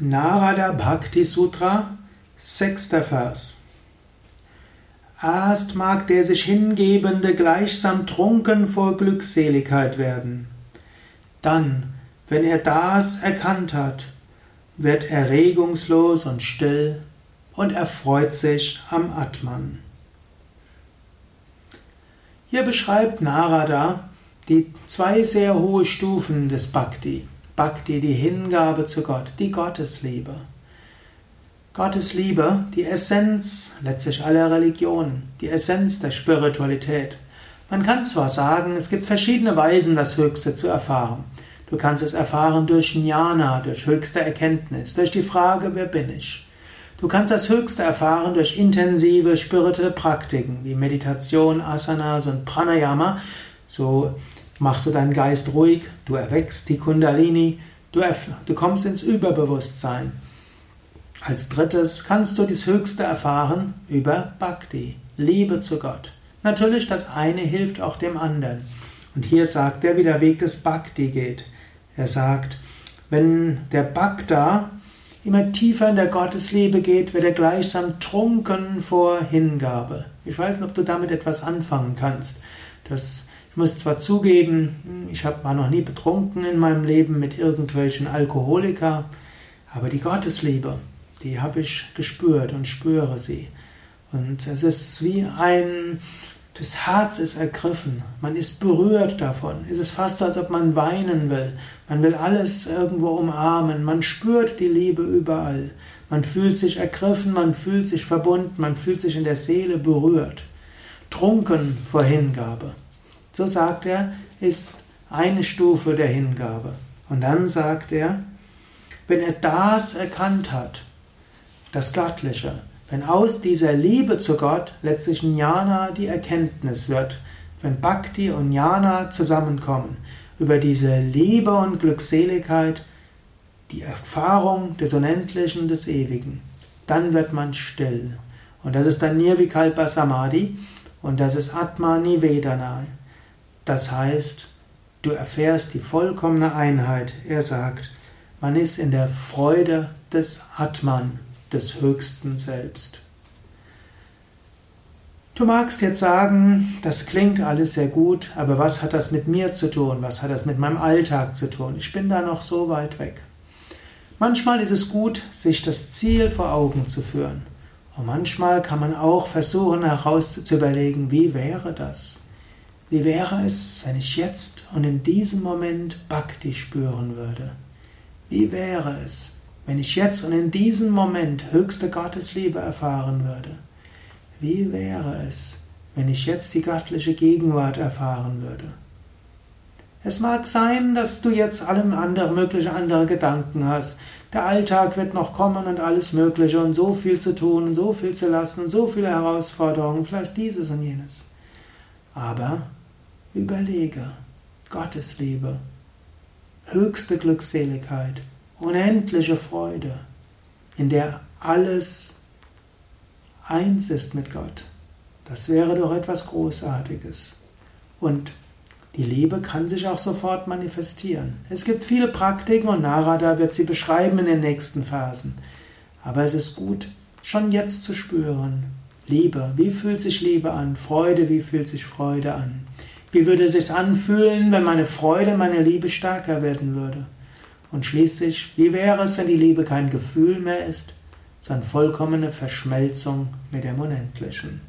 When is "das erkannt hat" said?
12.58-14.04, 119.32-120.82